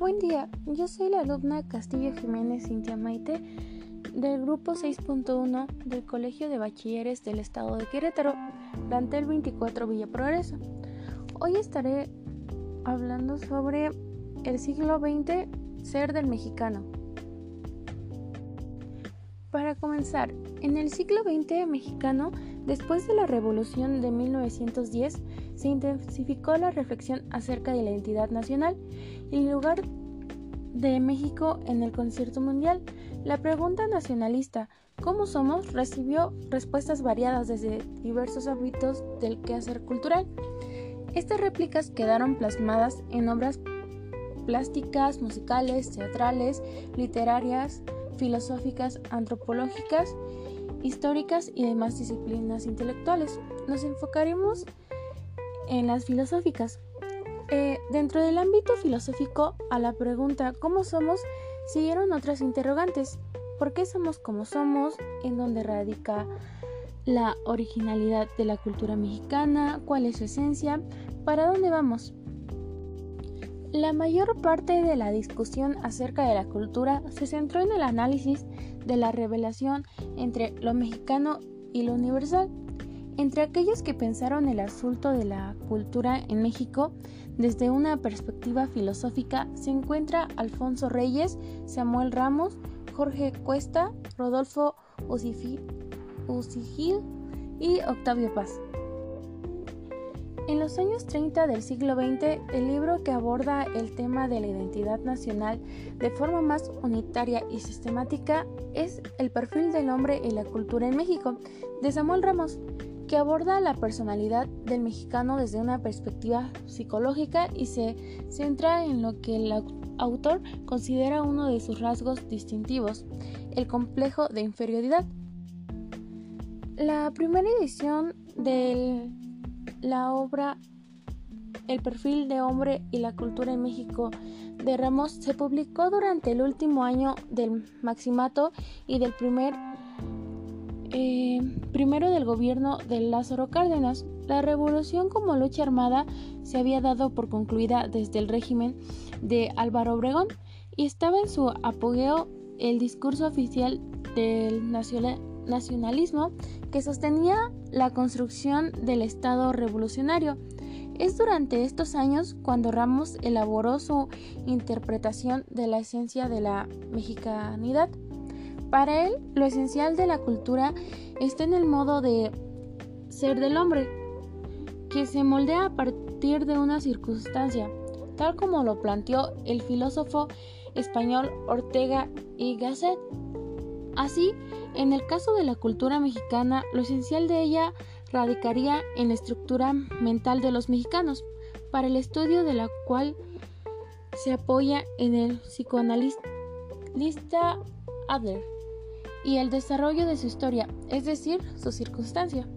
Buen 0.00 0.18
día, 0.18 0.48
yo 0.64 0.88
soy 0.88 1.10
la 1.10 1.20
alumna 1.20 1.62
Castillo 1.68 2.14
Jiménez 2.14 2.66
Cintia 2.66 2.96
Maite 2.96 3.38
del 4.14 4.40
grupo 4.40 4.72
6.1 4.72 5.66
del 5.84 6.06
Colegio 6.06 6.48
de 6.48 6.56
Bachilleres 6.56 7.22
del 7.22 7.38
Estado 7.38 7.76
de 7.76 7.84
Querétaro, 7.84 8.32
plantel 8.88 9.26
24 9.26 9.86
Villa 9.86 10.06
Progreso. 10.06 10.56
Hoy 11.38 11.56
estaré 11.56 12.08
hablando 12.86 13.36
sobre 13.36 13.90
el 14.44 14.58
siglo 14.58 14.98
XX, 14.98 15.46
ser 15.86 16.14
del 16.14 16.28
mexicano. 16.28 16.82
Para 19.50 19.74
comenzar, 19.74 20.32
en 20.62 20.78
el 20.78 20.90
siglo 20.90 21.24
XX 21.24 21.66
mexicano, 21.68 22.32
después 22.66 23.06
de 23.06 23.14
la 23.14 23.26
Revolución 23.26 24.00
de 24.00 24.10
1910, 24.10 25.20
se 25.54 25.68
intensificó 25.68 26.56
la 26.56 26.70
reflexión 26.70 27.22
acerca 27.30 27.72
de 27.72 27.82
la 27.82 27.90
identidad 27.90 28.30
nacional 28.30 28.76
y 29.30 29.36
el 29.38 29.50
lugar 29.50 29.82
de 30.72 31.00
México 31.00 31.60
en 31.66 31.82
el 31.82 31.92
concierto 31.92 32.40
mundial. 32.40 32.80
La 33.24 33.38
pregunta 33.38 33.86
nacionalista 33.86 34.68
¿Cómo 35.02 35.24
somos? 35.24 35.72
recibió 35.72 36.34
respuestas 36.50 37.00
variadas 37.00 37.48
desde 37.48 37.78
diversos 38.02 38.46
ámbitos 38.46 39.02
del 39.20 39.40
quehacer 39.40 39.80
cultural. 39.80 40.26
Estas 41.14 41.40
réplicas 41.40 41.90
quedaron 41.90 42.36
plasmadas 42.36 43.02
en 43.10 43.30
obras 43.30 43.58
plásticas, 44.44 45.22
musicales, 45.22 45.90
teatrales, 45.92 46.62
literarias, 46.96 47.82
filosóficas, 48.18 49.00
antropológicas, 49.08 50.14
históricas 50.82 51.50
y 51.54 51.66
demás 51.66 51.98
disciplinas 51.98 52.66
intelectuales. 52.66 53.40
Nos 53.68 53.84
enfocaremos 53.84 54.64
en 55.68 55.86
las 55.86 56.04
filosóficas. 56.04 56.80
Eh, 57.50 57.78
dentro 57.90 58.20
del 58.20 58.38
ámbito 58.38 58.76
filosófico, 58.76 59.56
a 59.70 59.78
la 59.78 59.92
pregunta 59.92 60.52
¿cómo 60.52 60.84
somos? 60.84 61.20
siguieron 61.66 62.12
otras 62.12 62.40
interrogantes. 62.40 63.18
¿Por 63.58 63.72
qué 63.72 63.86
somos 63.86 64.18
como 64.18 64.44
somos? 64.44 64.94
¿En 65.22 65.36
dónde 65.36 65.62
radica 65.62 66.26
la 67.04 67.36
originalidad 67.44 68.28
de 68.38 68.44
la 68.44 68.56
cultura 68.56 68.96
mexicana? 68.96 69.80
¿Cuál 69.84 70.06
es 70.06 70.18
su 70.18 70.24
esencia? 70.24 70.80
¿Para 71.24 71.46
dónde 71.46 71.70
vamos? 71.70 72.14
La 73.72 73.92
mayor 73.92 74.40
parte 74.40 74.82
de 74.82 74.96
la 74.96 75.12
discusión 75.12 75.76
acerca 75.84 76.26
de 76.26 76.34
la 76.34 76.44
cultura 76.44 77.02
se 77.10 77.28
centró 77.28 77.60
en 77.60 77.70
el 77.70 77.82
análisis 77.82 78.44
de 78.84 78.96
la 78.96 79.12
revelación 79.12 79.84
entre 80.16 80.50
lo 80.60 80.74
mexicano 80.74 81.38
y 81.72 81.84
lo 81.84 81.94
universal. 81.94 82.50
Entre 83.16 83.42
aquellos 83.42 83.84
que 83.84 83.94
pensaron 83.94 84.48
el 84.48 84.58
asunto 84.58 85.10
de 85.12 85.24
la 85.24 85.54
cultura 85.68 86.18
en 86.18 86.42
México 86.42 86.90
desde 87.38 87.70
una 87.70 87.96
perspectiva 87.96 88.66
filosófica 88.66 89.46
se 89.54 89.70
encuentra 89.70 90.26
Alfonso 90.36 90.88
Reyes, 90.88 91.38
Samuel 91.66 92.10
Ramos, 92.10 92.58
Jorge 92.92 93.32
Cuesta, 93.44 93.92
Rodolfo 94.18 94.74
Usigil 95.06 95.60
y 97.60 97.80
Octavio 97.82 98.34
Paz. 98.34 98.60
En 100.50 100.58
los 100.58 100.80
años 100.80 101.06
30 101.06 101.46
del 101.46 101.62
siglo 101.62 101.94
XX, 101.94 102.40
el 102.52 102.66
libro 102.66 103.04
que 103.04 103.12
aborda 103.12 103.62
el 103.62 103.94
tema 103.94 104.26
de 104.26 104.40
la 104.40 104.48
identidad 104.48 104.98
nacional 104.98 105.60
de 105.96 106.10
forma 106.10 106.42
más 106.42 106.72
unitaria 106.82 107.44
y 107.52 107.60
sistemática 107.60 108.44
es 108.74 109.00
El 109.18 109.30
perfil 109.30 109.70
del 109.70 109.88
hombre 109.90 110.20
y 110.24 110.32
la 110.32 110.44
cultura 110.44 110.88
en 110.88 110.96
México, 110.96 111.36
de 111.82 111.92
Samuel 111.92 112.24
Ramos, 112.24 112.58
que 113.06 113.16
aborda 113.16 113.60
la 113.60 113.74
personalidad 113.74 114.48
del 114.48 114.80
mexicano 114.80 115.36
desde 115.36 115.60
una 115.60 115.82
perspectiva 115.82 116.50
psicológica 116.66 117.48
y 117.54 117.66
se 117.66 117.94
centra 118.28 118.84
en 118.84 119.02
lo 119.02 119.20
que 119.20 119.36
el 119.36 119.52
autor 119.98 120.42
considera 120.64 121.22
uno 121.22 121.46
de 121.46 121.60
sus 121.60 121.78
rasgos 121.78 122.28
distintivos, 122.28 123.06
el 123.52 123.68
complejo 123.68 124.26
de 124.26 124.40
inferioridad. 124.40 125.06
La 126.76 127.12
primera 127.12 127.48
edición 127.60 128.16
del 128.34 129.12
la 129.80 130.12
obra 130.12 130.58
El 131.66 131.82
perfil 131.82 132.28
de 132.28 132.40
hombre 132.40 132.82
y 132.90 132.98
la 132.98 133.14
cultura 133.14 133.52
en 133.52 133.62
México 133.62 134.10
de 134.64 134.76
Ramos 134.76 135.12
se 135.12 135.34
publicó 135.34 135.90
durante 135.90 136.32
el 136.32 136.42
último 136.42 136.84
año 136.84 137.14
del 137.30 137.64
maximato 137.82 138.52
y 138.86 138.98
del 138.98 139.12
primer 139.14 139.54
eh, 140.92 141.40
primero 141.72 142.10
del 142.10 142.24
gobierno 142.24 142.78
de 142.88 143.00
Lázaro 143.00 143.48
Cárdenas. 143.48 144.04
La 144.26 144.42
revolución 144.42 145.08
como 145.08 145.36
lucha 145.36 145.62
armada 145.62 146.06
se 146.42 146.58
había 146.58 146.80
dado 146.80 147.10
por 147.10 147.28
concluida 147.28 147.88
desde 147.88 148.18
el 148.18 148.28
régimen 148.28 148.76
de 149.22 149.52
Álvaro 149.56 149.94
Obregón 149.94 150.28
y 150.76 150.86
estaba 150.86 151.18
en 151.20 151.28
su 151.28 151.48
apogeo 151.62 152.28
el 152.58 152.78
discurso 152.78 153.26
oficial 153.26 153.80
del 154.14 154.70
nacionalismo 155.50 156.32
que 156.70 156.80
sostenía 156.80 157.36
la 157.70 157.90
construcción 157.90 158.72
del 158.82 159.02
Estado 159.02 159.52
revolucionario. 159.52 160.38
Es 160.98 161.16
durante 161.16 161.64
estos 161.64 161.94
años 161.94 162.36
cuando 162.42 162.70
Ramos 162.70 163.16
elaboró 163.22 163.78
su 163.78 164.08
interpretación 164.46 165.44
de 165.50 165.66
la 165.66 165.78
esencia 165.78 166.28
de 166.28 166.40
la 166.40 166.68
mexicanidad. 166.90 167.88
Para 168.70 169.06
él, 169.06 169.14
lo 169.34 169.46
esencial 169.46 169.96
de 169.96 170.06
la 170.06 170.18
cultura 170.18 170.74
está 171.20 171.44
en 171.44 171.54
el 171.54 171.64
modo 171.64 172.00
de 172.00 172.30
ser 173.08 173.40
del 173.40 173.56
hombre, 173.56 173.88
que 174.90 175.06
se 175.06 175.24
moldea 175.24 175.66
a 175.66 175.76
partir 175.76 176.46
de 176.46 176.58
una 176.58 176.80
circunstancia, 176.80 177.70
tal 178.16 178.36
como 178.36 178.62
lo 178.62 178.80
planteó 178.80 179.32
el 179.44 179.62
filósofo 179.62 180.28
español 180.74 181.30
Ortega 181.48 182.08
y 182.36 182.56
Gasset. 182.56 182.98
Así, 183.96 184.32
en 184.74 184.92
el 184.92 185.06
caso 185.06 185.34
de 185.34 185.44
la 185.44 185.54
cultura 185.54 186.00
mexicana, 186.00 186.64
lo 186.72 186.82
esencial 186.82 187.28
de 187.28 187.42
ella 187.42 187.72
radicaría 188.12 188.80
en 188.96 189.08
la 189.08 189.14
estructura 189.14 189.72
mental 189.72 190.40
de 190.40 190.50
los 190.50 190.68
mexicanos, 190.68 191.24
para 191.70 191.86
el 191.86 191.96
estudio 191.96 192.44
de 192.44 192.54
la 192.54 192.68
cual 192.86 193.16
se 194.14 194.32
apoya 194.32 194.84
en 194.98 195.14
el 195.14 195.38
psicoanalista 195.40 196.18
Adler 198.08 198.42
y 199.24 199.36
el 199.36 199.50
desarrollo 199.50 200.06
de 200.06 200.16
su 200.16 200.26
historia, 200.26 200.66
es 200.88 201.04
decir, 201.04 201.40
su 201.56 201.70
circunstancia. 201.70 202.48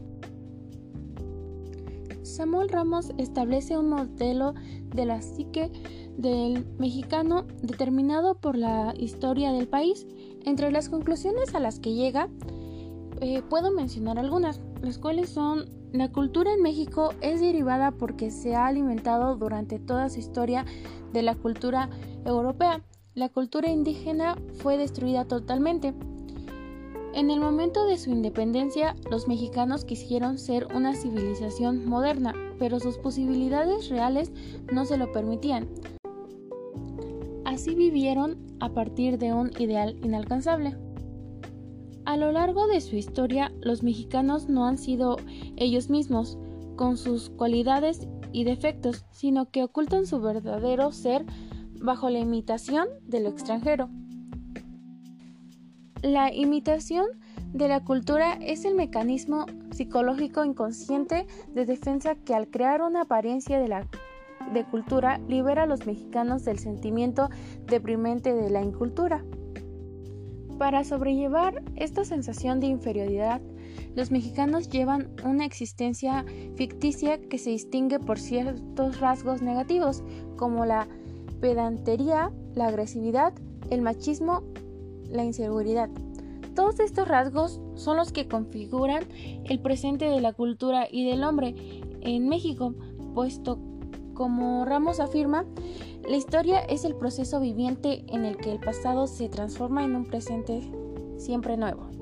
Samuel 2.33 2.69
Ramos 2.69 3.11
establece 3.19 3.77
un 3.77 3.89
modelo 3.89 4.55
de 4.89 5.05
la 5.05 5.21
psique 5.21 5.71
del 6.17 6.65
mexicano 6.79 7.45
determinado 7.61 8.33
por 8.33 8.57
la 8.57 8.95
historia 8.97 9.51
del 9.51 9.67
país. 9.67 10.07
Entre 10.43 10.71
las 10.71 10.89
conclusiones 10.89 11.53
a 11.53 11.59
las 11.59 11.79
que 11.79 11.93
llega, 11.93 12.29
eh, 13.21 13.43
puedo 13.47 13.71
mencionar 13.71 14.17
algunas, 14.17 14.61
las 14.81 14.97
cuales 14.97 15.29
son 15.29 15.65
la 15.91 16.11
cultura 16.11 16.51
en 16.51 16.63
México 16.63 17.13
es 17.21 17.39
derivada 17.39 17.91
porque 17.91 18.31
se 18.31 18.55
ha 18.55 18.65
alimentado 18.65 19.35
durante 19.35 19.77
toda 19.77 20.09
su 20.09 20.19
historia 20.19 20.65
de 21.13 21.21
la 21.21 21.35
cultura 21.35 21.91
europea. 22.25 22.83
La 23.13 23.29
cultura 23.29 23.69
indígena 23.69 24.35
fue 24.53 24.77
destruida 24.77 25.25
totalmente. 25.25 25.93
En 27.13 27.29
el 27.29 27.39
momento 27.39 27.85
de 27.85 27.99
su 27.99 28.09
independencia, 28.09 28.95
los 29.11 29.27
mexicanos 29.27 29.85
quisieron 29.85 30.39
ser 30.39 30.67
una 30.73 30.95
civilización 30.95 31.85
moderna, 31.85 32.33
pero 32.57 32.79
sus 32.79 32.97
posibilidades 32.97 33.89
reales 33.89 34.31
no 34.73 34.83
se 34.85 34.97
lo 34.97 35.11
permitían. 35.11 35.69
Así 37.45 37.75
vivieron 37.75 38.37
a 38.59 38.69
partir 38.69 39.19
de 39.19 39.31
un 39.31 39.51
ideal 39.59 39.95
inalcanzable. 40.03 40.75
A 42.05 42.17
lo 42.17 42.31
largo 42.31 42.65
de 42.65 42.81
su 42.81 42.95
historia, 42.95 43.53
los 43.61 43.83
mexicanos 43.83 44.49
no 44.49 44.65
han 44.65 44.79
sido 44.79 45.17
ellos 45.55 45.91
mismos, 45.91 46.39
con 46.75 46.97
sus 46.97 47.29
cualidades 47.29 48.07
y 48.31 48.43
defectos, 48.43 49.05
sino 49.11 49.51
que 49.51 49.63
ocultan 49.63 50.07
su 50.07 50.19
verdadero 50.19 50.91
ser 50.91 51.25
bajo 51.79 52.09
la 52.09 52.19
imitación 52.19 52.87
de 53.03 53.19
lo 53.19 53.29
extranjero. 53.29 53.89
La 56.03 56.33
imitación 56.33 57.05
de 57.53 57.69
la 57.69 57.85
cultura 57.85 58.33
es 58.33 58.65
el 58.65 58.75
mecanismo 58.75 59.45
psicológico 59.71 60.43
inconsciente 60.43 61.25
de 61.55 61.65
defensa 61.65 62.15
que 62.15 62.35
al 62.35 62.49
crear 62.49 62.81
una 62.81 63.03
apariencia 63.03 63.57
de 63.57 63.69
de 64.53 64.65
cultura 64.65 65.19
libera 65.29 65.63
a 65.63 65.65
los 65.65 65.85
mexicanos 65.85 66.43
del 66.43 66.59
sentimiento 66.59 67.29
deprimente 67.67 68.33
de 68.33 68.49
la 68.49 68.61
incultura. 68.61 69.23
Para 70.57 70.83
sobrellevar 70.83 71.63
esta 71.77 72.03
sensación 72.03 72.59
de 72.59 72.67
inferioridad, 72.67 73.39
los 73.95 74.11
mexicanos 74.11 74.69
llevan 74.69 75.09
una 75.23 75.45
existencia 75.45 76.25
ficticia 76.57 77.17
que 77.17 77.37
se 77.37 77.51
distingue 77.51 77.99
por 77.99 78.19
ciertos 78.19 78.99
rasgos 78.99 79.41
negativos, 79.41 80.03
como 80.35 80.65
la 80.65 80.85
pedantería, 81.39 82.29
la 82.55 82.67
agresividad, 82.67 83.33
el 83.69 83.81
machismo, 83.81 84.43
la 85.13 85.23
inseguridad. 85.23 85.89
Todos 86.55 86.79
estos 86.79 87.07
rasgos 87.07 87.61
son 87.75 87.97
los 87.97 88.11
que 88.11 88.27
configuran 88.27 89.05
el 89.45 89.59
presente 89.59 90.05
de 90.05 90.21
la 90.21 90.33
cultura 90.33 90.87
y 90.91 91.09
del 91.09 91.23
hombre 91.23 91.55
en 92.01 92.27
México, 92.27 92.75
puesto 93.15 93.57
como 94.13 94.65
Ramos 94.65 94.99
afirma, 94.99 95.45
La 96.07 96.17
historia 96.17 96.59
es 96.59 96.83
el 96.83 96.95
proceso 96.95 97.39
viviente 97.39 98.03
en 98.09 98.25
el 98.25 98.37
que 98.37 98.51
el 98.51 98.59
pasado 98.59 99.07
se 99.07 99.29
transforma 99.29 99.83
en 99.83 99.95
un 99.95 100.05
presente 100.05 100.61
siempre 101.17 101.57
nuevo. 101.57 101.92